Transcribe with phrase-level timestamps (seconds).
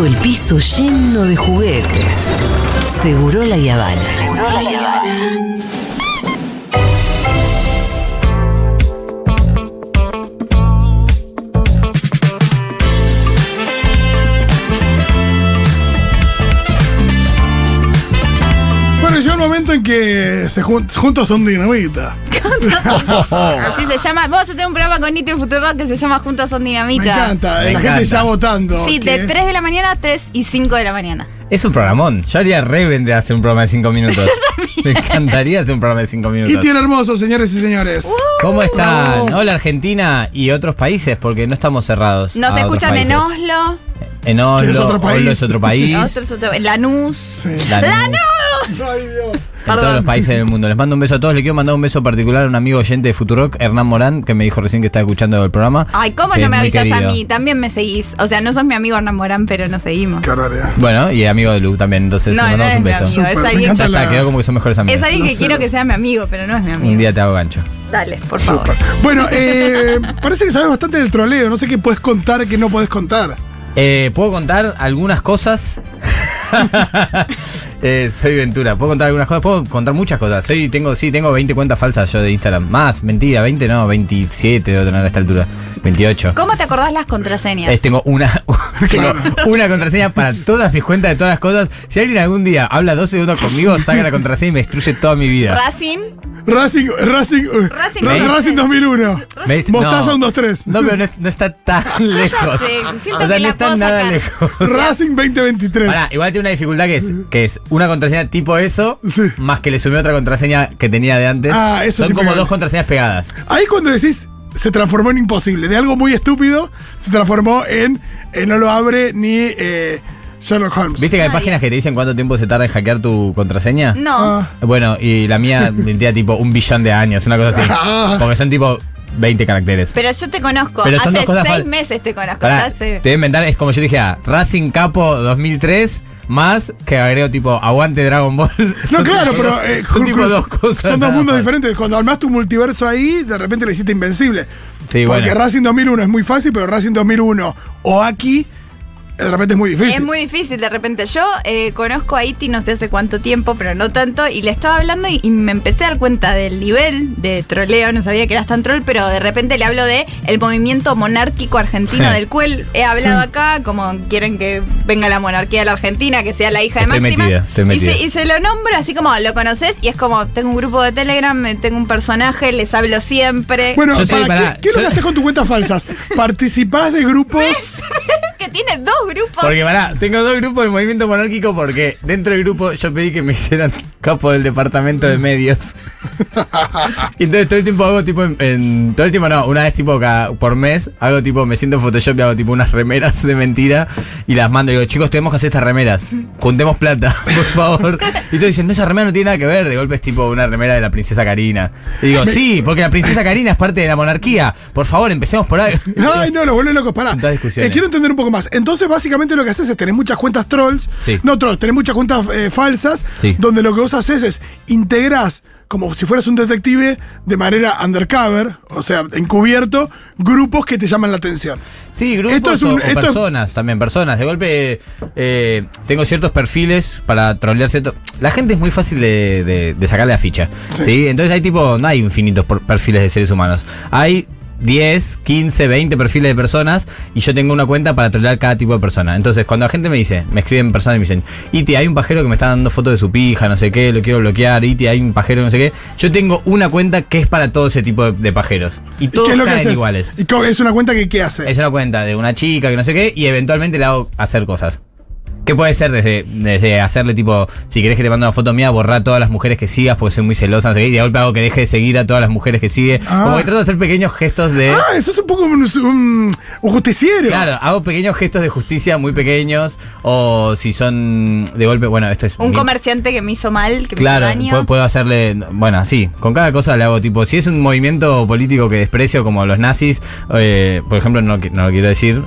[0.00, 2.34] todo el piso lleno de juguetes.
[3.02, 4.00] Seguro la Yavana.
[4.16, 5.56] Seguro la Yavana.
[19.00, 22.16] Bueno, llegó el momento en que se jun- juntos son dinamita.
[23.66, 24.22] Así se llama.
[24.28, 26.70] Vamos a tener un programa con Nito y Futuro que se llama Juntos son Me
[26.70, 27.02] Dinamita.
[27.26, 28.02] encanta, Me la gente encanta.
[28.02, 28.86] ya votando.
[28.86, 31.26] Sí, de 3 de la mañana a 3 y 5 de la mañana.
[31.50, 32.22] Es un programón.
[32.24, 34.28] Yo haría re vender hacer un programa de 5 minutos.
[34.84, 36.60] Me encantaría hacer un programa de 5 Y minutos.
[36.60, 38.08] tiene hermoso, señores y señores.
[38.40, 39.26] ¿Cómo están?
[39.26, 39.40] Bravo.
[39.40, 42.36] Hola Argentina y otros países, porque no estamos cerrados.
[42.36, 43.12] Nos escuchan en.
[43.12, 43.78] Oslo,
[44.24, 45.20] En Oslo, es otro país.
[45.22, 45.98] Oslo es otro país.
[46.60, 47.16] Lanús.
[47.16, 47.48] Sí.
[47.68, 47.88] Lanús,
[48.90, 49.42] Ay, Dios.
[49.66, 50.68] En todos los países del mundo.
[50.68, 51.34] Les mando un beso a todos.
[51.34, 54.34] Le quiero mandar un beso particular a un amigo oyente de Futurock, Hernán Morán, que
[54.34, 55.86] me dijo recién que está escuchando el programa.
[55.92, 57.10] Ay, ¿cómo que no me avisas a querido.
[57.12, 57.24] mí?
[57.26, 58.06] También me seguís.
[58.18, 60.22] O sea, no sos mi amigo Hernán Morán, pero nos seguimos.
[60.22, 60.30] Qué.
[60.78, 62.04] Bueno, y amigo de Lu también.
[62.04, 63.04] Entonces, No, mandamos es un beso.
[63.04, 65.00] amigo, es alguien, encanta Ya está, la- quedó como que son mejores amigos.
[65.00, 66.90] es alguien que quiero que sea mi amigo, pero no es mi amigo.
[66.92, 67.60] Un día te hago gancho.
[67.92, 68.74] Dale, por favor.
[69.02, 71.50] Bueno, eh, parece que sabes bastante del troleo.
[71.50, 73.36] No sé qué puedes contar, qué no puedes contar.
[73.76, 75.80] Eh, ¿Puedo contar algunas cosas?
[77.82, 78.76] Eh, soy Ventura.
[78.76, 79.40] ¿Puedo contar algunas cosas?
[79.42, 80.44] Puedo contar muchas cosas.
[80.44, 82.68] Soy, tengo, sí, tengo 20 cuentas falsas yo de Instagram.
[82.68, 85.46] Más, mentira, 20 no, 27 debo tener a esta altura.
[85.82, 86.32] 28.
[86.34, 87.72] ¿Cómo te acordás las contraseñas?
[87.72, 88.42] Es, tengo una
[88.90, 89.14] tengo
[89.46, 91.70] una contraseña para todas mis cuentas de todas las cosas.
[91.88, 95.16] Si alguien algún día habla dos segundos conmigo, saca la contraseña y me destruye toda
[95.16, 95.54] mi vida.
[95.54, 95.98] Racing.
[96.46, 98.28] Racing, Racing, Racing Ra- 2003.
[98.28, 99.20] Racing 2001.
[99.46, 100.16] Me dice- Mostaza no.
[100.16, 100.66] 1, 2, 3.
[100.66, 102.58] No, pero no, no está tan ya lejos.
[102.58, 102.66] sé,
[103.02, 104.12] siento o sea, que no la está puedo nada sacar.
[104.12, 104.50] lejos.
[104.58, 105.86] Racing 2023.
[105.86, 109.22] Pará, igual tiene una dificultad que es, que es una contraseña tipo eso, Sí.
[109.38, 111.52] más que le sumé otra contraseña que tenía de antes.
[111.54, 113.28] Ah, eso Son sí como dos contraseñas pegadas.
[113.48, 115.68] Ahí cuando decís se transformó en imposible.
[115.68, 118.00] De algo muy estúpido se transformó en
[118.32, 120.00] eh, no lo abre ni eh,
[120.40, 121.00] Sherlock Holmes.
[121.00, 123.94] ¿Viste que hay páginas que te dicen cuánto tiempo se tarda en hackear tu contraseña?
[123.96, 124.40] No.
[124.40, 127.70] Ah, Bueno, y la mía vendía tipo un billón de años, una cosa así.
[127.72, 128.16] Ah.
[128.18, 128.78] Porque son tipo
[129.18, 129.90] 20 caracteres.
[129.94, 130.82] Pero yo te conozco.
[130.82, 132.40] Pero Hace dos cosas seis fal- meses te conozco.
[132.40, 132.94] Pará, ya sé.
[133.02, 137.28] te voy a inventar, es como yo dije, ah, Racing Capo 2003, más que agrego
[137.30, 138.50] tipo Aguante Dragon Ball.
[138.90, 140.82] No, claro, pero eh, son tipo cru- dos cosas.
[140.82, 141.40] son dos nada mundos más.
[141.42, 141.76] diferentes.
[141.76, 144.46] Cuando armaste tu multiverso ahí, de repente le hiciste invencible.
[144.88, 145.34] Sí, Porque bueno.
[145.34, 148.46] Racing 2001 es muy fácil, pero Racing 2001 o aquí,
[149.24, 149.94] de repente es muy difícil.
[149.94, 151.06] Es muy difícil de repente.
[151.06, 154.50] Yo eh, conozco a Iti no sé hace cuánto tiempo, pero no tanto, y le
[154.50, 158.26] estaba hablando y, y me empecé a dar cuenta del nivel de troleo, no sabía
[158.26, 162.28] que eras tan troll, pero de repente le hablo de el movimiento monárquico argentino del
[162.28, 163.28] cual he hablado Sí.
[163.28, 166.84] acá, como quieren que venga la monarquía de la Argentina, que sea la hija de
[166.86, 167.24] Estoy Máxima.
[167.24, 167.92] metida, y, metida.
[167.92, 169.76] se, y se lo nombro así como, ¿lo conoces?
[169.82, 173.74] Y es como, tengo un grupo de Telegram, eh, tengo un personaje, les hablo siempre.
[173.74, 175.84] Bueno, para, ¿qué, qué es lo que haces con tus cuentas falsas?
[176.16, 177.44] ¿Participás de grupos?
[178.52, 179.42] tiene dos grupos.
[179.42, 183.22] Porque pará, tengo dos grupos del movimiento monárquico porque dentro del grupo yo pedí que
[183.22, 185.74] me hicieran capo del departamento de medios.
[187.18, 189.74] y entonces todo el tiempo hago tipo en, en- todo el tiempo no, una vez
[189.74, 193.22] tipo cada, por mes hago tipo, me siento en Photoshop y hago tipo unas remeras
[193.22, 193.88] de mentira
[194.26, 196.06] y las mando y digo, chicos, tenemos que hacer estas remeras,
[196.38, 197.98] juntemos plata, por favor.
[198.32, 200.28] Y todos dicen, no, esa remera no tiene nada que ver, de golpe es tipo
[200.28, 201.70] una remera de la princesa Karina.
[202.02, 204.54] Y digo, sí, porque la princesa Karina es parte de la monarquía.
[204.72, 205.74] Por favor, empecemos por ahí.
[206.14, 206.92] Ay, no, lo vuelven locos.
[206.92, 207.12] Pará.
[207.66, 208.39] Eh, quiero entender un poco más.
[208.52, 210.88] Entonces, básicamente lo que haces es tener muchas cuentas trolls.
[211.04, 211.18] Sí.
[211.22, 213.04] No trolls, tenés muchas cuentas eh, falsas.
[213.20, 213.36] Sí.
[213.38, 218.56] Donde lo que vos haces es integras como si fueras un detective de manera undercover,
[218.70, 221.60] o sea, encubierto, grupos que te llaman la atención.
[221.92, 224.18] Sí, grupos Esto es o- un- o, esto es- personas también, personas.
[224.18, 224.80] De golpe
[225.14, 227.94] eh, tengo ciertos perfiles para trolear cierto.
[228.20, 230.48] La gente es muy fácil de, de- de sacarle la ficha.
[230.70, 230.82] Sí.
[230.86, 231.06] Sí.
[231.06, 233.64] Entonces hay tipo, no hay infinitos perfiles de seres humanos.
[233.92, 234.26] Hay
[234.60, 238.72] 10, 15, 20 perfiles de personas y yo tengo una cuenta para trolear cada tipo
[238.74, 239.16] de persona.
[239.16, 241.22] Entonces, cuando la gente me dice, me escriben personas y me dicen,
[241.52, 243.92] Iti, hay un pajero que me está dando fotos de su pija, no sé qué,
[243.92, 245.72] lo quiero bloquear, Iti, hay un pajero, no sé qué.
[245.98, 248.80] Yo tengo una cuenta que es para todo ese tipo de, de pajeros.
[248.98, 249.72] Y ¿Y todos qué es lo que caen haces?
[249.72, 250.12] iguales.
[250.16, 251.50] ¿Y cómo- es una cuenta que qué hace?
[251.50, 254.46] Es una cuenta de una chica que no sé qué y eventualmente le hago hacer
[254.46, 254.80] cosas.
[255.50, 258.70] ¿Qué puede ser desde, desde hacerle tipo, si querés que te mande una foto mía,
[258.70, 261.00] borrar todas las mujeres que sigas porque soy muy celosa, no sé qué, y de
[261.00, 263.00] golpe hago que deje de seguir a todas las mujeres que sigue.
[263.08, 263.22] Ah.
[263.24, 264.70] Como que trato de hacer pequeños gestos de...
[264.70, 266.32] Ah, eso es un poco un, un-
[266.62, 267.26] un justiciero.
[267.26, 272.26] Claro, hago pequeños gestos de justicia muy pequeños o si son de golpe, bueno, esto
[272.26, 272.36] es...
[272.38, 274.50] Un mi- comerciante que me hizo mal, que Claro, me hizo daño.
[274.50, 278.24] puedo, puedo hacerle, bueno, sí, con cada cosa le hago tipo, si es un movimiento
[278.28, 280.00] político que desprecio como los nazis,
[280.32, 282.22] eh, por ejemplo, no, no lo quiero decir,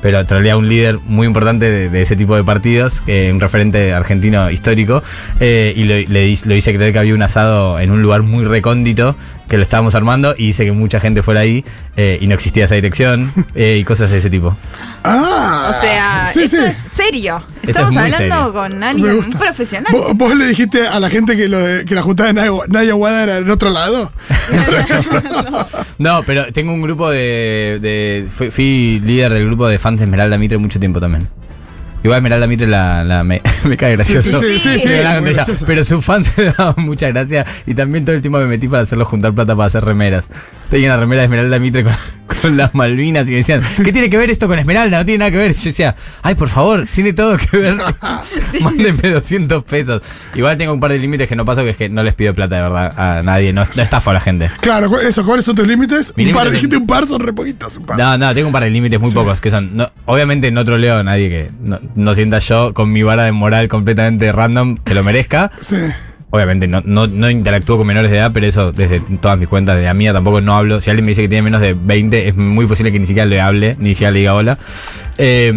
[0.00, 5.02] pero trolea un líder muy importante de, ese tipo de partidos, un referente argentino histórico,
[5.40, 9.16] eh, y le lo hice creer que había un asado en un lugar muy recóndito,
[9.48, 11.64] que lo estábamos armando, y hice que mucha gente fuera ahí,
[11.96, 14.56] eh, y no existía esa dirección, eh, y cosas de ese tipo.
[15.04, 15.74] Ah.
[15.76, 16.64] O sea, sí, esto sí.
[16.64, 17.42] es serio.
[17.62, 18.52] es Estamos hablando serio.
[18.52, 19.38] con alguien gusta.
[19.38, 19.92] profesional.
[19.92, 22.52] ¿Vos, vos le dijiste a la gente que, lo de, que la juntada de Naya,
[22.68, 24.12] Naya Wada era en otro lado?
[25.98, 27.78] No, pero tengo un grupo de.
[27.80, 31.26] de- fui, fui líder del grupo de fans de Esmeralda Mitre mucho tiempo también.
[32.04, 34.40] Igual Esmeralda Mitre la, la- me, me cae gracioso.
[34.40, 35.64] Sí, sí, sí, gracioso.
[35.66, 38.82] pero sus fans se daban mucha gracia y también todo el tiempo me metí para
[38.84, 40.26] hacerlo juntar plata para hacer remeras.
[40.70, 41.92] Tenía una remera de Esmeralda Mitre con,
[42.40, 44.98] con las Malvinas y me decían, ¿qué tiene que ver esto con Esmeralda?
[44.98, 45.54] No tiene nada que ver.
[45.54, 47.76] Yo decía, ay, por favor, tiene todo que ver.
[48.60, 50.02] Mándenme 200 pesos.
[50.34, 52.34] Igual tengo un par de límites que no paso, que es que no les pido
[52.34, 54.50] plata de verdad a nadie, no, no estafo a la gente.
[54.60, 56.12] Claro, eso, ¿cuáles son tus límites?
[56.16, 57.76] Mi un par, dijiste un par, son re poquitos.
[57.76, 57.98] Un par.
[57.98, 59.14] No, no, tengo un par de límites muy Sí.
[59.14, 62.92] pocos, que son, no, obviamente no troleo a nadie que no, no sienta yo con
[62.92, 65.50] mi vara de moral completamente random que lo merezca.
[65.60, 65.76] Sí.
[66.30, 69.76] Obviamente no, no, no interactúo con menores de edad, pero eso desde todas mis cuentas,
[69.76, 70.80] de la mía tampoco no hablo.
[70.80, 73.26] Si alguien me dice que tiene menos de 20, es muy posible que ni siquiera
[73.26, 74.58] le hable, ni siquiera le diga hola.
[75.16, 75.50] Eh,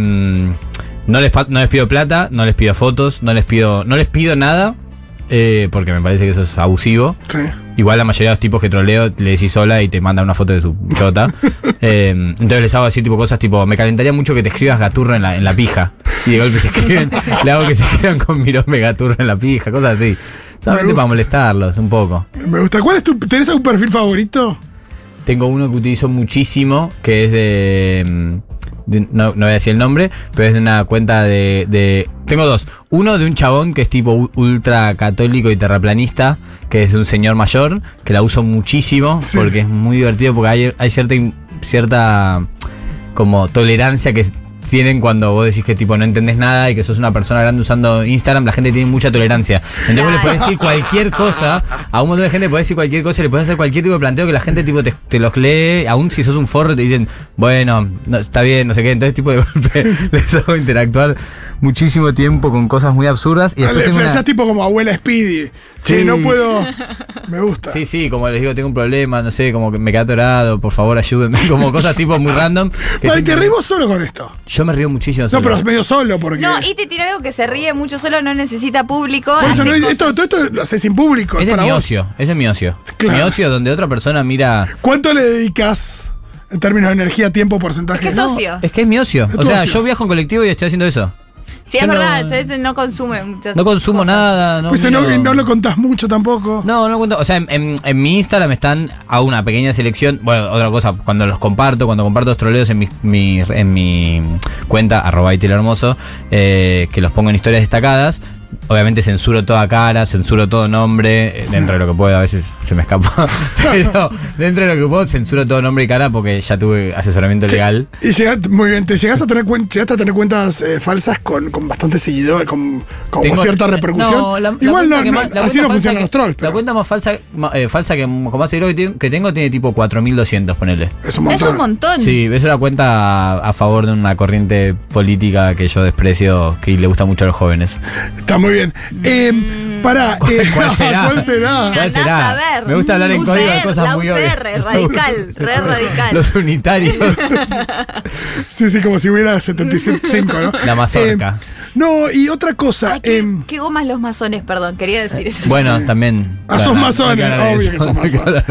[1.07, 4.07] no, les, no les pido plata, no les pido fotos, no les pido, no les
[4.07, 4.75] pido nada,
[5.29, 7.17] eh, porque me parece que eso es abusivo.
[7.27, 7.39] Sí.
[7.77, 10.35] Igual la mayoría de los tipos que troleo le decís hola y te manda una
[10.35, 11.33] foto de su chota.
[11.83, 15.15] Eh, entonces les hago así tipo cosas tipo, me calentaría mucho que te escribas gaturro
[15.15, 15.93] en la, en la pija.
[16.27, 17.09] Y de golpe se escriben,
[17.43, 20.15] le hago que se escriban con mirome gaturro en la pija, cosas así.
[20.63, 22.25] Solamente para molestarlos un poco.
[22.47, 22.79] Me gusta.
[22.81, 23.17] ¿Cuál es tu.
[23.17, 24.57] ¿Tenés algún perfil favorito?
[25.25, 28.03] Tengo uno que utilizo muchísimo, que es de...
[28.07, 28.35] mm,
[28.87, 32.09] de- no, no voy a decir el nombre, pero es de una cuenta de, de-
[32.25, 32.67] Tengo dos.
[32.89, 36.37] Uno de un chabón que es tipo ultra católico y terraplanista,
[36.69, 39.37] que es de un señor mayor, que la uso muchísimo, Sí.
[39.37, 41.15] porque es muy divertido, porque hay, hay cierta,
[41.61, 42.45] cierta
[43.13, 44.25] como tolerancia que
[44.69, 47.61] tienen cuando vos decís que tipo no entendés nada y que sos una persona grande
[47.61, 49.61] usando Instagram, la gente tiene mucha tolerancia.
[49.81, 52.75] Entonces vos le podés decir cualquier cosa, a un montón de gente le podés decir
[52.75, 55.19] cualquier cosa le podés hacer cualquier tipo de planteo que la gente tipo te, te
[55.19, 58.83] los lee, aún si sos un forro te dicen, bueno, no, está bien, no sé
[58.83, 61.15] qué, entonces tipo de golpe les hago interactuar
[61.61, 65.45] muchísimo tiempo con cosas muy absurdas y después Le tengo una- tipo como abuela Speedy.
[65.83, 66.03] Sí, Sí.
[66.03, 66.65] no puedo.
[67.27, 67.71] Me gusta.
[67.71, 70.59] Sí, sí, como les digo, tengo un problema, no sé, como que me quedé atorado,
[70.59, 72.69] por favor ayúdenme, como cosas tipo muy random.
[73.01, 74.31] que Vale, te rimos solo con esto.
[74.47, 75.23] Yo me río muchísimo.
[75.25, 75.43] No, solo.
[75.43, 76.41] pero medio solo porque.
[76.41, 79.33] No, y te tiene algo que se ríe mucho solo, no necesita público.
[79.39, 81.37] Por eso no- esto, todo esto lo haces sin público.
[81.37, 81.77] Es Ese es para mi vos.
[81.85, 82.77] ocio, ese es mi ocio.
[82.97, 83.17] Claro.
[83.17, 84.67] Mi ocio donde otra persona mira.
[84.81, 86.11] ¿Cuánto le dedicas
[86.49, 88.09] en términos de energía, tiempo, porcentaje?
[88.09, 88.59] Es que No, socio.
[88.61, 89.29] Es que es mi ocio.
[89.31, 89.73] Es O sea, ocio.
[89.73, 91.13] yo viajo en colectivo y estoy haciendo eso.
[91.71, 92.59] Sí, es no- verdad, ¿sabes?
[92.59, 93.55] no consume mucho.
[93.55, 94.61] No consumo nada.
[94.61, 96.61] No, Pues no, y lo contás mucho tampoco.
[96.65, 97.17] No, no cuento.
[97.17, 100.19] O sea, en, en- en mi Instagram están a una pequeña selección.
[100.21, 104.21] Bueno, otra cosa, cuando los comparto, cuando comparto los troleos en mi, mi- en mi
[104.67, 105.97] cuenta, arroba Itil hermoso,
[106.29, 108.21] eh, que los pongo en historias destacadas.
[108.67, 112.45] Obviamente censuro toda cara, censuro todo nombre, eh, dentro de lo que puedo, a veces
[112.67, 113.27] se me escapa.
[113.71, 117.47] Pero dentro de lo que puedo, censuro todo nombre y cara porque ya tuve asesoramiento
[117.47, 117.87] legal.
[118.01, 121.19] Y llegaste, muy bien, te llegas a tener, cuen- llegaste a tener cuentas eh, falsas
[121.19, 124.11] con, con bastante seguidor, con, con Tengo- cierta repercusión.
[124.13, 126.41] No, la- Igual no, más- así cuenta no funcionan que- los trolls.
[126.41, 127.13] La cuenta más falsa,
[127.53, 130.89] eh, falsa que con más seguidores que tengo, que tengo tiene tipo 4200, ponele.
[131.03, 131.49] es un Es montón.
[131.49, 132.01] un montón.
[132.01, 136.71] Sí, es una cuenta a, a favor de una corriente política que yo desprecio, que
[136.77, 137.77] le gusta mucho a los jóvenes.
[138.17, 138.73] Está muy bien.
[139.03, 139.31] Eh,
[139.81, 141.03] para, eh, ¿Cuál será?
[141.05, 141.71] ¿Cuál será?
[141.73, 142.29] ¿Cuál será?
[142.31, 142.67] a ver.
[142.67, 144.39] Me gusta hablar en UCR, código de cosas la muy UCR, obvias.
[144.63, 146.15] radical, re radical.
[146.15, 146.95] Los unitarios.
[148.49, 150.51] Sí, sí, como si hubiera 75, ¿no?
[150.65, 151.39] La mazorca.
[151.41, 151.45] Eh,
[151.75, 152.93] no, y otra cosa.
[152.95, 155.47] Ay, qué, em, qué gomas los masones, perdón, quería decir eso.
[155.47, 156.39] bueno, también.
[156.49, 158.43] Ah, sos masones, obvio que sos masones.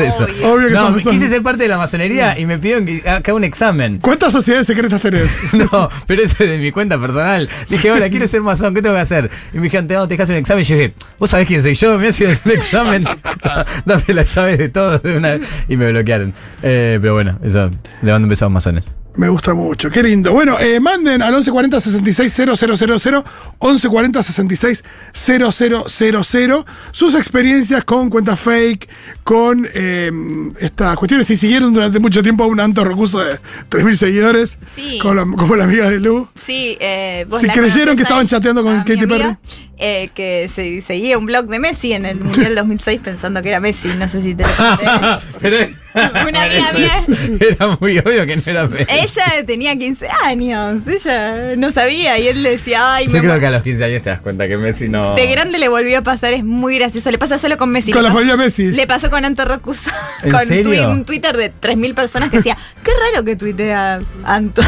[0.43, 0.69] Obvio.
[0.69, 1.29] Que No, sos quise masones.
[1.29, 3.99] ser parte de la masonería y me pidieron que ha- que haga un examen.
[4.01, 5.39] ¿Cuántas sociedades secretas tenés?
[5.55, 7.49] No, pero eso es de mi cuenta personal.
[7.69, 9.31] Dije, hola, quiero ser masón, ¿qué tengo que hacer?
[9.53, 10.63] Y me dijeron, te, no, te dejas un examen.
[10.63, 11.97] Y yo dije, ¿vos sabés quién soy yo?
[11.99, 13.05] Me sido un examen.
[13.85, 16.35] Dame las llaves de todo de una Y me bloquearon.
[16.63, 17.71] Eh, pero bueno, eso.
[18.03, 18.83] Le mando un beso a los masones.
[19.17, 20.33] Me gusta mucho, qué lindo.
[20.33, 28.89] Bueno, eh, manden al 1140 66 000, 1140 66 000 sus experiencias con cuentas fake,
[29.25, 30.13] con eh,
[30.61, 31.27] estas cuestiones.
[31.27, 33.35] Si siguieron durante mucho tiempo a un Anto Rocuso de
[33.69, 35.01] 3.000 seguidores, Sí.
[35.03, 36.29] como, la, como la amiga de Lu.
[36.37, 39.39] Sí, eh, vos Si la creyeron que estaban chateando con Katy amiga.
[39.81, 43.61] Eh, que se, seguía un blog de Messi en el Mundial 2006 pensando que era
[43.61, 43.89] Messi.
[43.99, 44.85] No sé si te lo conté.
[45.41, 45.57] Pero
[46.29, 47.05] Una amiga mía.
[47.41, 48.87] Era muy obvio que no era Messi.
[48.89, 50.87] Ella tenía 15 años.
[50.87, 53.85] Ella no sabía y él le decía, ay, Yo me creo que a los 15
[53.85, 55.17] años te das cuenta que Messi no.
[55.17, 57.11] De grande le volvió a pasar, es muy gracioso.
[57.11, 57.91] Le pasa solo con Messi.
[57.91, 58.71] Con Le la familia Messi.
[58.71, 59.91] Le pasó con Anto Rocuso.
[60.23, 60.65] ¿En Con serio?
[60.73, 64.63] twi- un Twitter de 3.000 personas que decía, qué raro que tuitea Anto.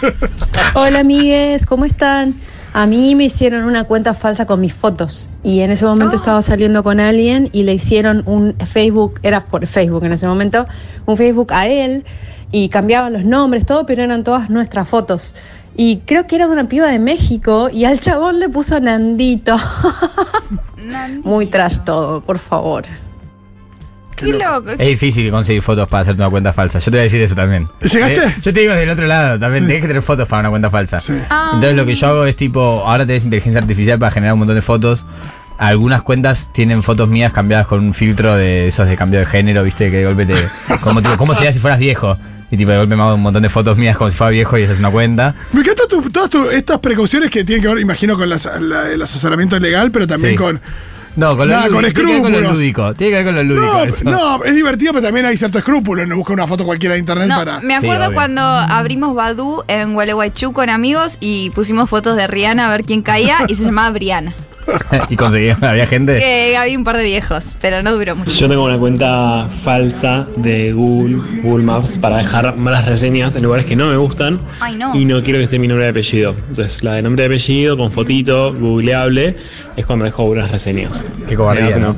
[0.74, 2.34] Hola amigues, ¿cómo están?
[2.76, 6.16] A mí me hicieron una cuenta falsa con mis fotos y en ese momento Oh.
[6.16, 10.66] estaba saliendo con alguien y le hicieron un Facebook, era por Facebook en ese momento,
[11.06, 12.04] un Facebook a él
[12.52, 15.34] y cambiaban los nombres, todo, pero eran todas nuestras fotos.
[15.74, 19.56] Y creo que era de una piba de México y al chabón le puso Nandito.
[21.24, 22.84] Muy trash todo, por favor.
[24.16, 24.70] Qué loco.
[24.70, 26.78] Es difícil conseguir fotos para hacerte una cuenta falsa.
[26.78, 27.68] Yo te voy a decir eso también.
[27.80, 28.24] ¿Llegaste?
[28.24, 29.62] Eh, yo te digo del otro lado también.
[29.64, 29.66] Sí.
[29.66, 31.00] Tienes que tener fotos para una cuenta falsa.
[31.00, 31.12] Sí.
[31.30, 31.50] Ah.
[31.54, 34.56] Entonces lo que yo hago es tipo, ahora tenés inteligencia artificial para generar un montón
[34.56, 35.04] de fotos.
[35.58, 39.62] Algunas cuentas tienen fotos mías cambiadas con un filtro de esos de cambio de género,
[39.62, 40.34] viste, que de golpe te.
[40.80, 42.18] Como tipo, ¿cómo sería si fueras viejo?
[42.50, 44.56] Y tipo, de golpe me hago un montón de fotos mías como si fuera viejo
[44.56, 45.34] y esa es una cuenta.
[45.52, 48.88] Me encantan tu- todas tu- estas precauciones que tienen que ver, imagino, con las- la-
[48.92, 50.36] el asesoramiento legal, pero también Sí.
[50.38, 50.60] con.
[51.16, 52.52] No, con lo, Nada, con lúdico, tiene que ver con lo escrúpulos.
[52.54, 52.94] lúdico.
[52.94, 53.66] Tiene que ver con lo lúdico.
[53.74, 54.04] No, eso.
[54.04, 56.06] no, es divertido, pero también hay cierto escrúpulo.
[56.06, 57.60] No busca una foto cualquiera de internet No, para.
[57.60, 62.70] me acuerdo cuando abrimos Badu en Gualeguaychú con amigos y pusimos fotos de Rihanna a
[62.70, 64.34] ver quién caía y se llamaba Briana.
[65.10, 66.18] y conseguí, había gente.
[66.18, 68.30] Que había un par de viejos, pero no duró mucho.
[68.30, 73.66] Yo tengo una cuenta falsa de Google, Google Maps, para dejar malas reseñas en lugares
[73.66, 74.40] que no me gustan.
[74.60, 74.94] Ay, no.
[74.94, 76.34] Y no quiero que esté mi nombre de apellido.
[76.48, 79.36] Entonces, la de nombre de apellido, con fotito, googleable,
[79.76, 81.06] es cuando dejo buenas reseñas.
[81.28, 81.96] Qué cobardía, ¿no?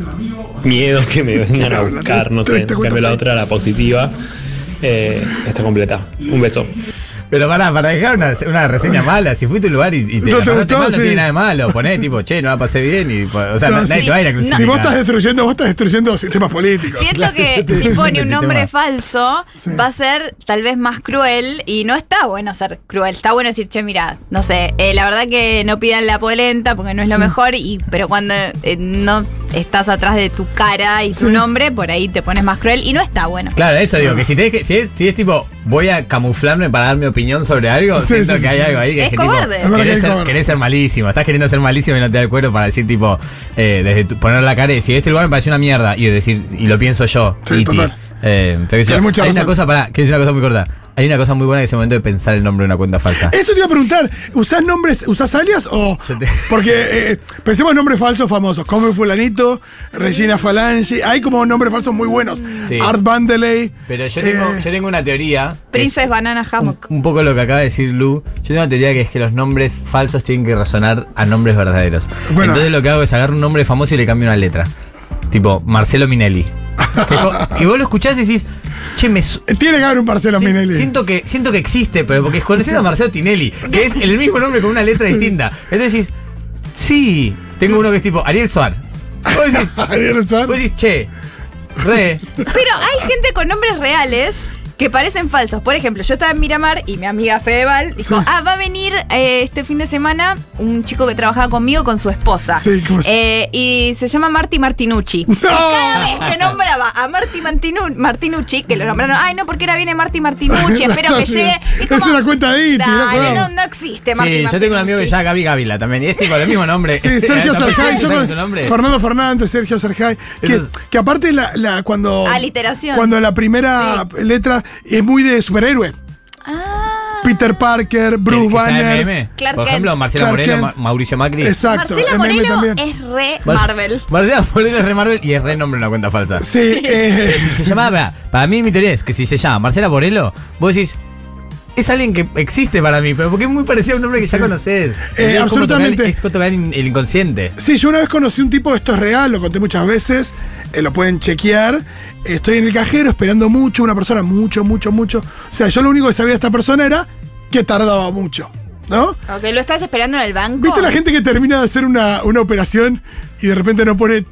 [0.64, 2.66] Miedo que me vengan a buscar, no sé.
[2.66, 4.10] Cambio, la otra, la positiva,
[4.82, 6.06] eh, está completa.
[6.20, 6.66] Un beso.
[7.30, 10.20] Pero para, para dejar una, una reseña mala, si fuiste a un lugar y, y
[10.20, 11.00] te No la te pasaste gustó, mal, no sí.
[11.02, 11.72] tiene nada de malo.
[11.72, 14.04] Poné tipo, che, no la pasé bien y o sea, No, na- nadie sí.
[14.06, 14.56] te va a ir a crucificar.
[14.58, 17.00] Si vos estás destruyendo, vos estás destruyendo sistemas políticos.
[17.00, 18.40] Siento Claro, que si pone un sistema.
[18.40, 19.70] nombre falso, Sí.
[19.78, 23.14] va a ser tal vez más cruel y no está bueno ser cruel.
[23.14, 26.76] Está bueno decir, che, mira, no sé, eh, la verdad que no pidan la polenta
[26.76, 31.04] porque no es lo mejor, y pero cuando eh, no estás atrás de tu cara
[31.04, 31.32] y tu Sí.
[31.32, 33.50] nombre, por ahí te pones más cruel y no está bueno.
[33.54, 36.70] Claro, eso digo, que si, tenés que, si, es, si es tipo, voy a camuflarme
[36.70, 38.46] para dar mi opinión sobre algo, Sí, siento sí, que sí.
[38.46, 39.56] hay algo ahí que Es es, que tipo, cobarde.
[39.76, 40.26] Querés, ser, cobarde.
[40.26, 42.86] querés ser malísimo, estás queriendo ser malísimo y no te da el cuero para decir
[42.86, 43.18] tipo,
[43.56, 46.06] eh, desde tu- poner la cara y decir, este lugar me pareció una mierda y
[46.06, 47.64] decir, y lo pienso yo, Sí, E.T..
[47.64, 47.94] total.
[48.22, 48.82] Eh, pero
[49.22, 50.66] hay una cosa para, que es una cosa muy corta,
[50.98, 52.76] hay una cosa muy buena que es el momento de pensar el nombre de una
[52.76, 53.28] cuenta falsa.
[53.32, 55.96] Eso te iba a preguntar, ¿usás nombres, usás alias o...?
[56.04, 56.72] Te- Porque
[57.12, 59.60] eh, pensemos en nombres falsos famosos, como Fulanito,
[59.92, 62.42] Regina Falange, hay como nombres falsos muy buenos.
[62.66, 62.80] Sí.
[62.82, 63.72] Art Vandelay.
[63.86, 65.56] Pero yo tengo, eh, yo tengo una teoría.
[65.70, 66.86] Princess Banana Hammock.
[66.90, 68.24] un poco lo que acaba de decir Lu.
[68.38, 71.56] Yo tengo una teoría que es que los nombres falsos tienen que razonar a nombres
[71.56, 72.08] verdaderos.
[72.30, 72.52] Bueno.
[72.54, 74.64] Entonces lo que hago es agarrar un nombre famoso y le cambio una letra.
[75.30, 76.44] Tipo, Marcelo Minelli.
[77.60, 78.44] Y vos lo escuchás y decís,
[78.98, 80.74] che, me, su- Tiene que haber un Marcelo si- Minelli.
[80.76, 84.38] siento, que, siento que existe, pero porque conoces a Marcelo Tinelli, que es el mismo
[84.40, 85.52] nombre con una letra distinta.
[85.70, 86.08] Entonces decís,
[86.74, 88.74] sí, tengo uno que es tipo Ariel Suar.
[89.22, 90.46] Vos decís, Ariel Suárez.
[90.48, 91.08] vos decís, che,
[91.76, 92.20] re.
[92.36, 94.34] Pero hay gente con nombres reales
[94.76, 95.60] que parecen falsos.
[95.60, 98.24] Por ejemplo, yo estaba en Miramar y mi amiga Fedeval dijo, Sí.
[98.28, 101.98] ah, va a venir eh, este fin de semana un chico que trabajaba conmigo con
[101.98, 102.58] su esposa.
[102.58, 105.26] Sí, ¿cómo Eh, y se llama Marty Martinucci.
[105.28, 109.64] Y cada vez que nombraba a Marty Martinu- Martinucci, que lo nombraron, ay no, porque
[109.64, 111.60] ahora viene Marty Martinucci, espero que llegue.
[111.78, 113.48] Y Es como, una cuenta de Iti, Dale, ¿no?
[113.50, 116.02] no, existe Marty Sí, yo tengo un amigo que se llama Gaby Gávila también.
[116.04, 116.98] Y es tipo el mismo nombre.
[116.98, 118.68] Sí, Sergio ¿Sabes Serjay, yo tu con nombre?
[118.68, 120.16] Fernando Fernández, Sergio Serjay.
[120.90, 122.26] Que, aparte la, la- cuando.
[122.26, 122.96] Aliteración.
[122.96, 125.92] Cuando la primera letra es muy de superhéroe.
[126.44, 126.77] Ah.
[127.28, 129.06] Peter Parker, Bruce Que- Banner.
[129.06, 129.28] MM.
[129.36, 130.76] Clark Por ejemplo, Marcelo Clark Moreno, Kent.
[130.76, 131.46] Ma- Mauricio Macri.
[131.46, 131.94] Exacto.
[131.94, 132.78] Marcela MM Moreno también.
[132.78, 134.00] es re Mar- Marvel.
[134.08, 136.42] Marcela Moreno es re Marvel y es re nombre en una cuenta falsa.
[136.42, 139.58] Sí, eh, Si se llama, para, para mí mi teoría es que si se llama
[139.58, 140.94] Marcela Borello, vos decís,
[141.76, 144.26] es alguien que existe para mí, pero porque es muy parecido a un nombre que
[144.26, 144.32] Sí.
[144.32, 144.96] ya conoces.
[145.16, 146.08] Eh, absolutamente.
[146.08, 147.52] es como el inconsciente.
[147.56, 150.34] Sí, yo una vez conocí un tipo, esto es real, lo conté muchas veces,
[150.72, 151.80] eh, lo pueden chequear.
[152.24, 155.20] Estoy en el cajero esperando mucho, una persona mucho, mucho, mucho.
[155.20, 157.06] O sea, yo lo único que sabía de esta persona era
[157.50, 158.50] que tardaba mucho,
[158.88, 159.10] ¿no?
[159.10, 160.58] Ok, ¿lo estás esperando en el banco?
[160.58, 163.02] ¿Viste la gente que termina de hacer una, una operación
[163.40, 164.24] y de repente no pone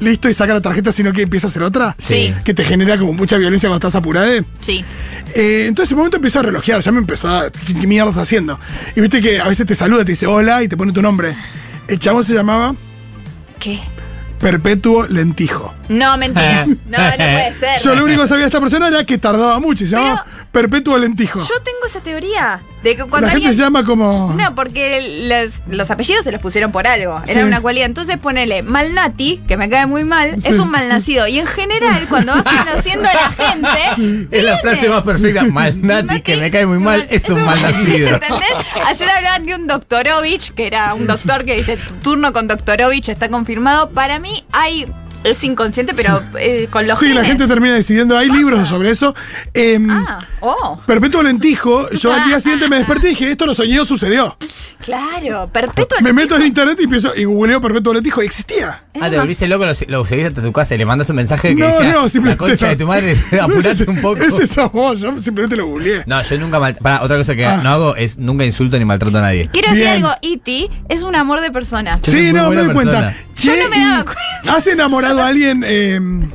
[0.00, 1.96] listo y saca la tarjeta, sino que empieza a hacer otra?
[1.98, 2.34] Sí.
[2.44, 4.30] Que te genera como mucha violencia cuando estás apurada.
[4.60, 4.84] Sí.
[5.34, 7.50] Eh, entonces en un momento empezó a relojear, ya me empezó a.
[7.50, 8.58] ¿Qué, mierda está haciendo?
[8.94, 11.36] Y viste que a veces te saluda, te dice hola y te pone tu nombre.
[11.88, 12.74] El chavo se llamaba
[13.60, 13.80] ¿Qué?
[14.40, 15.74] Perpetuo Lentijo.
[15.88, 16.66] No, mentira.
[16.86, 17.80] No, no puede ser.
[17.82, 20.24] Yo lo único que sabía de esta persona era que tardaba mucho y se llamaba
[20.52, 21.40] Perpetuo Lentijo.
[21.40, 24.32] Yo tengo esa teoría De que cuando la gente se llama como.
[24.38, 27.20] No, porque los, los apellidos se los pusieron por algo.
[27.24, 27.32] Sí.
[27.32, 27.86] Era una cualidad.
[27.86, 30.50] Entonces ponele malnati, que me cae muy mal, Sí.
[30.52, 31.26] es un malnacido.
[31.26, 34.28] Y en general, cuando vas conociendo a la gente.
[34.36, 35.42] Es la frase más perfecta.
[35.42, 38.08] Malnati, que me cae muy mal, es un mal nacido.
[38.10, 38.54] ¿Entendés?
[38.86, 43.08] Ayer hablaban de un doctorovich, que era un doctor que dice, tu turno con doctorovich
[43.08, 43.90] está confirmado.
[43.90, 44.86] Para mí hay,
[45.26, 48.16] es inconsciente, pero eh, con los Sí, la gente termina decidiendo.
[48.16, 49.14] Hay libros sobre eso.
[49.54, 53.54] Em, Ah, oh, Perpetuo Lentijo, yo al día siguiente me desperté y dije, esto lo
[53.54, 54.36] soñé o sucedió.
[54.84, 55.98] claro, perpetuo.
[56.00, 58.82] Me meto en internet y empiezo y googleo Perpetuo Lentijo y existía.
[59.00, 61.48] Ah, te volviste loco, lo, lo seguiste hasta su casa y le mandaste un mensaje
[61.48, 62.44] que No, decía, no, la simplemente.
[62.44, 62.70] concha no.
[62.70, 64.22] de tu madre, apurate ese- un poco.
[64.22, 66.02] Ese sos vos, yo simplemente lo googleé.
[66.06, 66.74] No, yo nunca mal...
[66.76, 67.60] Para, otra cosa que Ah.
[67.62, 69.48] no hago es nunca insulto ni maltrato a nadie.
[69.52, 70.70] Quiero decir algo, E.T.
[70.88, 72.00] es un amor de persona.
[72.02, 73.14] Yo Sí, no, me doy cuenta.
[73.36, 74.54] Yo no me daba cuenta.
[74.56, 75.64] ¿Has enamorado a alguien?
[75.64, 76.30] em,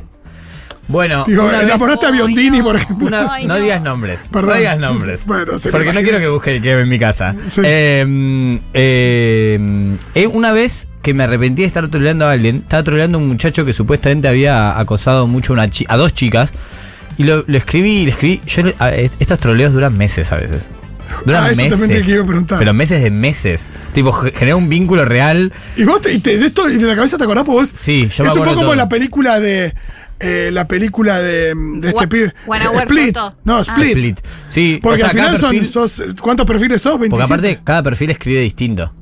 [0.88, 1.62] Bueno, digo, una vez...
[1.68, 2.64] ¿enamoraste a Biondini, no.
[2.64, 3.06] por ejemplo?
[3.06, 3.60] Una- no, no.
[3.60, 4.18] digas nombres.
[4.30, 4.50] Perdón.
[4.50, 5.20] No digas nombres.
[5.26, 7.34] Bueno, se me Porque no quiero que busque el que en mi casa.
[7.48, 7.60] Sí.
[7.64, 13.18] Eh, eh, eh, una vez que me arrepentí de estar troleando a alguien, estaba troleando
[13.18, 16.52] a un muchacho que supuestamente había acosado mucho a una chi- a dos chicas.
[17.18, 18.40] Y lo, lo escribí y le escribí.
[18.46, 20.62] Yo, le- a- es- estos troleos duran meses a veces.
[21.24, 21.78] Duran Ah, eso meses.
[21.78, 22.58] también te quiero preguntar.
[22.58, 23.62] Pero meses de meses.
[23.94, 25.52] Tipo, ge- genera un vínculo real.
[25.76, 27.44] ¿Y vos te, y te- de esto y de la cabeza te acordás?
[27.44, 29.74] Vos Sí, yo me Es un poco como la película de.
[30.24, 32.26] eh, la película de, de este pibe.
[32.26, 33.16] Eh, Split.
[33.16, 33.36] Photo.
[33.44, 33.62] No, Ah.
[33.62, 33.88] Split.
[33.88, 34.20] Split.
[34.48, 35.66] Sí, Porque o sea, al final son.
[35.66, 36.98] sos- ¿Cuántos perfiles sos?
[36.98, 37.10] 27.
[37.10, 38.92] Porque aparte, cada perfil escribe distinto.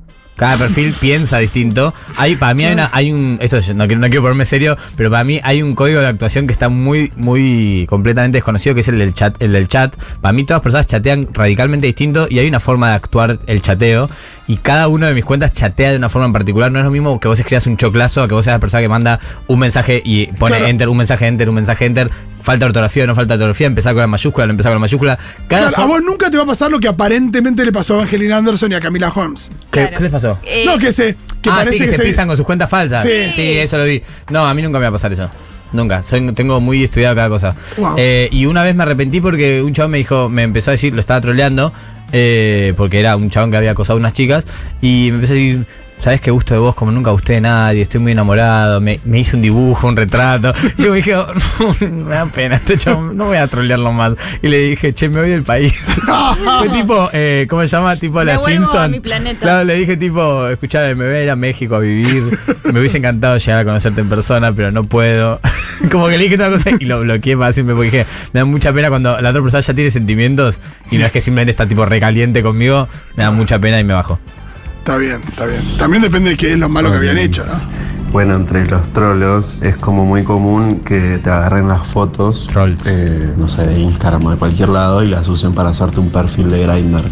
[0.41, 1.93] Cada perfil piensa distinto.
[2.17, 3.37] Hay, para mí hay, una, hay un.
[3.43, 6.07] Esto es- no, quiero- no quiero ponerme serio, pero para mí hay un código de
[6.07, 9.37] actuación que está muy, muy completamente desconocido, que es el del chat.
[9.43, 9.95] El del chat.
[10.23, 13.61] Para mí todas las personas chatean radicalmente distinto y hay una forma de actuar el
[13.61, 14.09] chateo.
[14.47, 16.73] Y cada uno de mis cuentas chatea de una forma en particular.
[16.73, 18.81] No es lo mismo que vos escribas un choclazo a que vos seas la persona
[18.81, 20.67] que manda un mensaje y pone Claro.
[20.71, 22.11] enter, un mensaje enter, un mensaje enter.
[22.43, 25.19] Falta ortografía, no falta ortografía, empezar con la mayúscula, no empezar con la mayúscula.
[25.49, 27.97] Cada Claro, a vos nunca te va a pasar lo que aparentemente le pasó a
[27.99, 29.51] Evangeline Anderson y a Camila Holmes.
[29.71, 29.97] ¿Qué, Claro.
[29.97, 30.39] ¿Qué les pasó?
[30.45, 31.17] Eh, no, que se.
[31.43, 33.03] Que ah, parece sí, que, que, se, pisan con sus cuentas falsas.
[33.03, 33.31] Sí.
[33.35, 33.59] Sí.
[33.59, 34.03] eso lo vi.
[34.31, 35.29] No, a mí nunca me va a pasar eso.
[35.73, 36.03] Nunca.
[36.03, 37.55] Soy, tengo muy estudiado cada cosa.
[37.77, 37.95] Wow.
[37.97, 40.93] Eh, y una vez me arrepentí porque un chabón me dijo, me empezó a decir,
[40.93, 41.73] lo estaba troleando,
[42.13, 44.45] eh, porque era un chabón que había acosado a unas chicas,
[44.81, 45.67] y me empezó a decir.
[46.01, 46.75] ¿Sabes qué gusto de vos?
[46.75, 50.55] Como nunca gusté de nadie, estoy muy enamorado, me, me hice un dibujo, un retrato.
[50.79, 51.15] Yo me dije,
[51.91, 54.15] me da pena, este no voy a trolearlo más.
[54.41, 55.75] Y le dije, che, me voy del país.
[56.59, 57.97] Fue tipo, eh, ¿cómo se llama?
[57.97, 58.85] Tipo Me la Simpson.
[58.85, 59.41] a mi planeta.
[59.41, 62.39] Claro, le dije tipo, escuchame, me voy a ir a México a vivir.
[62.65, 65.39] Me hubiese encantado llegar a conocerte en persona, pero no puedo.
[65.91, 68.47] Como que le dije toda cosa y lo bloqueé para siempre porque dije, me da
[68.47, 71.67] mucha pena cuando la otra persona ya tiene sentimientos y no es que simplemente está
[71.67, 74.19] tipo recaliente conmigo, me da mucha pena y me bajo.
[74.81, 75.63] Está bien, está bien.
[75.79, 77.81] También depende de qué es lo malo que habían hecho, ¿no?
[78.13, 82.49] Bueno, entre los trolos es como muy común que te agarren las fotos,
[82.85, 86.11] eh, no sé, de Instagram o de cualquier lado y las usen para hacerte un
[86.11, 87.05] perfil de Grindr.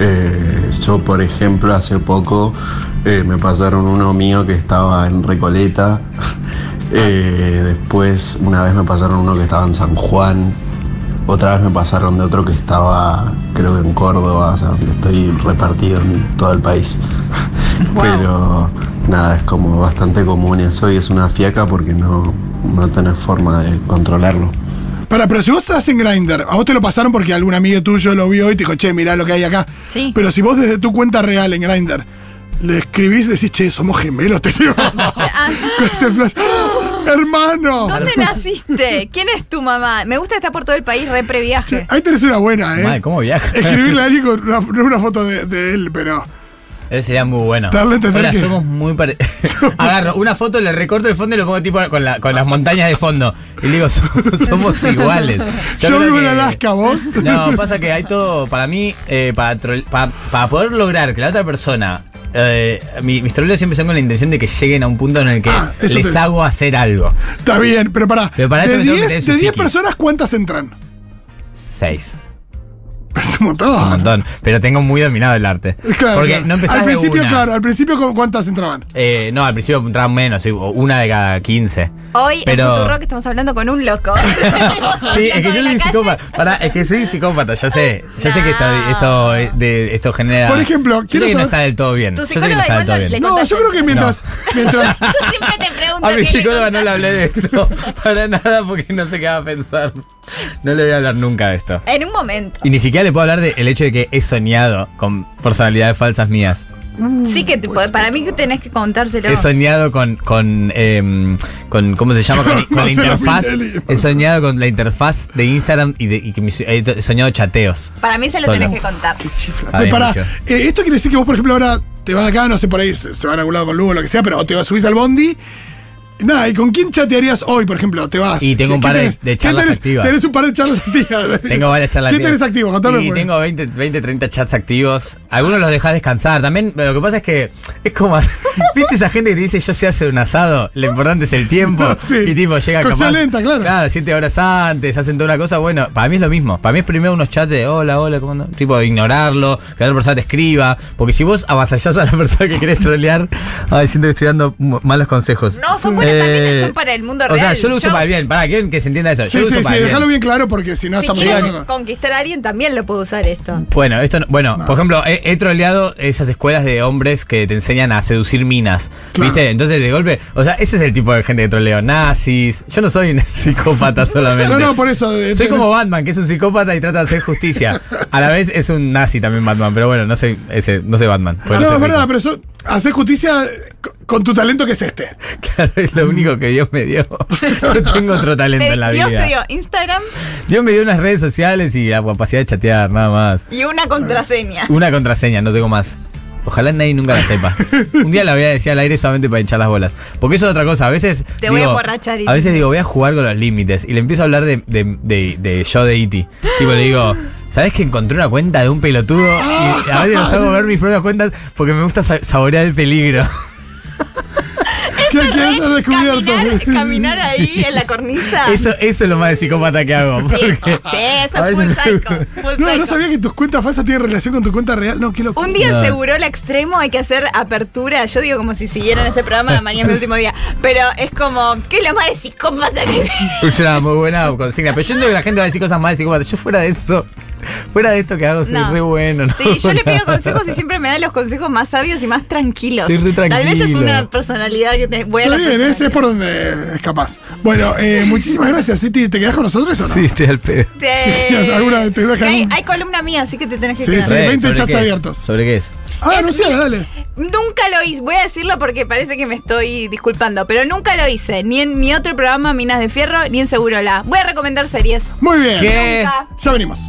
[0.00, 2.52] Eh, yo, por ejemplo, hace poco
[3.04, 6.00] eh, me pasaron uno mío que estaba en Recoleta.
[6.94, 10.52] Eh, después, una vez me pasaron uno que estaba en San Juan.
[11.26, 15.30] Otra vez me pasaron de otro que estaba, creo que en Córdoba, o sea, estoy
[15.44, 16.98] repartido en todo el país.
[18.00, 18.70] Pero
[19.08, 22.32] nada, es como bastante común eso y es una fiaca porque no,
[22.64, 24.50] no tenés forma de controlarlo.
[25.08, 27.82] Para, pero si vos estás en Grindr, a vos te lo pasaron porque algún amigo
[27.82, 29.66] tuyo lo vio y te dijo, che, mirá lo que hay acá.
[29.90, 30.10] Sí.
[30.14, 32.02] Pero si vos desde tu cuenta real en Grindr
[32.62, 34.74] le escribís, decís, che, somos gemelos, te digo.
[35.78, 36.32] Con ese flash.
[37.06, 37.88] ¡Hermano!
[37.88, 39.08] ¿Dónde naciste?
[39.12, 40.04] ¿Quién es tu mamá?
[40.04, 41.86] Me gusta estar por todo el país, re previaje.
[41.88, 42.84] Ahí tenés una buena, ¿eh?
[42.84, 43.46] Madre, ¿cómo viaja?
[43.56, 46.24] Escribirle a alguien con una, no una foto de, de él, pero.
[46.90, 47.70] Eso sería muy bueno.
[47.70, 49.32] Darle a entender Hola, que- somos muy parecidos.
[49.78, 52.44] Agarro una foto, le recorto el fondo y lo pongo tipo con, la- con las
[52.46, 53.32] montañas de fondo.
[53.62, 55.40] Y le digo, somos, somos iguales.
[55.78, 57.06] Yo, vivo en Alaska, vos.
[57.22, 61.20] No, pasa que hay todo, para mí, eh, para, trol- pa- para poder lograr que
[61.22, 62.02] la otra persona...
[62.34, 65.20] eh, mi- mis troleos siempre son con la intención de que lleguen a un punto
[65.20, 67.12] en el que Ah, les te- hago hacer algo.
[67.38, 68.30] Está bien, pero pará.
[68.36, 69.58] Pero para eso de me tengo que 10 tener su de 10 psiqui.
[69.62, 70.74] personas, ¿cuántas entran?
[71.78, 72.12] Seis.
[73.14, 73.82] Es un montón.
[73.82, 74.24] Un montón.
[74.42, 75.74] Pero tengo muy dominado el arte.
[75.98, 76.46] Claro, Porque claro.
[76.46, 77.28] no empezás Al de principio, una.
[77.30, 78.84] claro, al principio, ¿cu- ¿cuántas entraban?
[78.94, 81.90] Eh, no, al principio entraban menos, una de cada 15.
[82.14, 84.14] Hoy Pero- en Futurock estamos hablando con un loco.
[85.14, 86.24] Sí, es que yo soy psicópata.
[86.36, 88.04] Pará, es que soy psicópata, ya sé.
[88.18, 89.34] Ya sé que esto, No.
[89.34, 90.48] esto, de- esto genera.
[90.48, 92.14] Por ejemplo, yo quiero sé que no saber- está del todo bien.
[92.14, 93.22] Tu Yo sé que no psicóloga está del todo bien.
[93.22, 94.24] No, yo creo que mientras.
[94.54, 96.06] mientras Yo siempre te pregunto.
[96.06, 97.68] A mi psicóloga no le hablé de esto
[98.04, 99.92] para nada porque no sé qué va a pensar.
[100.62, 101.82] No le voy a hablar nunca de esto.
[101.86, 102.60] En un momento.
[102.62, 106.28] Y ni siquiera le puedo hablar del hecho de que he soñado con personalidades falsas
[106.28, 106.64] mías.
[107.32, 109.28] Sí que te puede- para mí que tenés que contárselo.
[109.28, 112.42] He soñado con, con, em, con ¿cómo se llama?
[112.44, 113.46] Con, con la interfaz.
[113.88, 117.90] He soñado con la interfaz de Instagram y, de, y que mis- he soñado chateos.
[118.00, 118.58] Para mí se lo Solo.
[118.58, 119.16] tenés que contar.
[119.36, 119.70] Chifla.
[119.70, 120.20] Pará, mucho.
[120.46, 122.80] eh, esto quiere decir que vos, por ejemplo, ahora te vas acá, no sé, por
[122.80, 124.44] ahí se, se van a algún lado con Lugo o lo que sea, pero o
[124.44, 125.36] te vas, subís al bondi.
[126.22, 128.08] Nada, ¿y con quién chatearías hoy, por ejemplo?
[128.08, 128.42] Te vas.
[128.42, 129.20] Y tengo ¿Qué- un qué par de- tenés?
[129.20, 129.78] de ¿Qué charlas tenés?
[129.78, 130.06] activas.
[130.06, 131.40] Tenés un par de charlas activas.
[131.42, 132.32] Tengo varias charlas ¿Qué activas.
[132.38, 132.72] tenés activo?
[132.72, 133.02] Contame.
[133.02, 133.20] Y pues.
[133.20, 135.16] tengo 20, 20, 30 chats activos.
[135.30, 136.42] Algunos los dejás descansar.
[136.42, 137.50] También lo que pasa es que
[137.84, 138.18] es como.
[138.74, 140.70] ¿Viste esa gente que te dice yo sé hacer un asado?
[140.74, 141.84] Lo importante es el tiempo.
[142.06, 142.16] Sí.
[142.26, 143.18] Y tipo llega Cocción capaz.
[143.20, 143.60] lenta, claro.
[143.62, 145.58] Claro, siete horas antes, hacen toda una cosa.
[145.58, 146.60] Bueno, para mí es lo mismo.
[146.60, 148.44] Para mí es primero unos chats de hola, hola, ¿cómo?
[148.56, 150.76] Tipo, ignorarlo, que la otra persona te escriba.
[150.96, 153.28] Porque si vos avasallás a la persona que querés trolear,
[153.70, 155.56] ay, siento que estoy dando malos consejos.
[155.56, 157.56] No, son buenas también, son para el mundo O sea, real.
[157.56, 158.28] yo lo uso Yo- para el bien.
[158.28, 159.24] Para que, que se entienda eso.
[159.24, 159.88] Yo Sí, lo uso sí, para sí, el bien.
[159.88, 163.26] déjalo bien claro porque si no Si estamos conquistar a alguien, también lo puedo usar
[163.26, 163.64] esto.
[163.70, 167.54] Bueno, esto no- bueno, por ejemplo, he, he troleado esas escuelas de hombres que te
[167.54, 169.32] enseñan a seducir minas, Claro.
[169.32, 169.50] ¿viste?
[169.50, 172.64] Entonces, de golpe, o sea, ese es el tipo de gente que troleo, nazis.
[172.68, 174.52] Yo no soy un psicópata solamente.
[174.52, 175.12] No, no, por eso.
[175.16, 177.80] eh, Soy tenés- como Batman, que es un psicópata y trata de hacer justicia.
[178.10, 181.06] A la vez es un nazi también Batman, pero bueno, no soy ese, no soy
[181.06, 181.38] Batman.
[181.46, 182.06] No, es verdad, rico.
[182.06, 183.32] pero eso, hacer justicia
[184.06, 185.10] con, tu talento que es este.
[185.54, 187.06] Claro, es lo único que Dios me dio.
[187.62, 189.20] No tengo otro talento Te- en la Dios vida.
[189.22, 190.02] te dio Instagram
[190.48, 193.40] Dios me dio unas redes sociales y la capacidad de chatear, nada más.
[193.50, 194.64] y una contraseña.
[194.68, 195.96] Una contraseña, no tengo más.
[196.44, 197.56] Ojalá nadie nunca la sepa.
[197.94, 199.92] Un día la voy a decir al aire solamente para hinchar las bolas.
[200.18, 200.88] Porque eso es otra cosa.
[200.88, 201.24] A veces.
[201.38, 202.18] Te voy a emborrachar.
[202.26, 203.84] A veces digo, voy a jugar con los límites.
[203.86, 206.26] Y le empiezo a hablar de, de, de, de yo de Iti.
[206.58, 207.14] Tipo, le digo.
[207.52, 209.20] ¿Sabes que encontré una cuenta de un pelotudo?
[209.86, 212.74] Y a veces los hago ver mis propias cuentas porque me gusta sa- saborear el
[212.74, 213.24] peligro.
[215.12, 216.24] ¿Qué quieres ser descubierto?
[216.32, 218.46] Caminar, caminar ahí en la cornisa.
[218.52, 220.20] Eso, eso es lo más de psicópata que hago.
[220.28, 220.96] Sí, porque- sí,
[221.26, 222.26] eso es full psycho.
[222.42, 222.86] full No, no psycho.
[222.86, 224.98] sabía que tus cuentas falsas tienen relación con tu cuenta real.
[225.00, 225.22] No, qué.
[225.22, 225.78] Un día No.
[225.78, 228.04] aseguró el extremo, hay que hacer apertura.
[228.06, 230.34] Yo digo como si siguieran este programa, mañana es mi último día.
[230.60, 233.08] Pero es como, ¿qué es lo más de psicópata que
[233.46, 234.72] Es una muy buena consigna.
[234.74, 236.24] Pero yo entiendo que la gente va a decir cosas más de psicópata.
[236.24, 237.04] Yo fuera de eso,
[237.72, 238.72] fuera de esto que hago, soy No.
[238.72, 239.26] re bueno.
[239.26, 239.34] ¿no?
[239.36, 242.26] Sí, yo le pido consejos y siempre me da los consejos más sabios y más
[242.28, 242.86] tranquilos.
[242.86, 243.80] Soy re Tal vez es tranquilo.
[243.80, 247.18] una personalidad que te, voy a Está bien, ese es por donde es capaz.
[247.42, 249.08] Bueno, eh, muchísimas gracias, Citi.
[249.08, 249.94] ¿Te quedás con nosotros o no?
[249.94, 250.64] Sí, estoy al pedo.
[250.78, 253.84] Te- ¿Alguna- te deja que hay, algún- hay columna mía, así que te tenés que
[253.84, 254.04] Sí, quedar.
[254.08, 254.14] sí.
[254.14, 254.78] 20 ¿Sobre chats qué es?
[254.78, 255.18] abiertos.
[255.26, 255.64] ¿Sobre qué es?
[256.04, 256.86] Ah, anunciala, dale.
[257.16, 261.06] Nunca lo hice, voy a decirlo porque parece que me estoy disculpando, pero nunca lo
[261.06, 264.02] hice, ni en mi otro programa Minas de Fierro, ni en Segurola.
[264.06, 265.04] Voy a recomendar series.
[265.20, 265.60] Muy bien.
[265.60, 266.02] ¿Qué?
[266.04, 266.28] Nunca.
[266.38, 266.80] Ya venimos.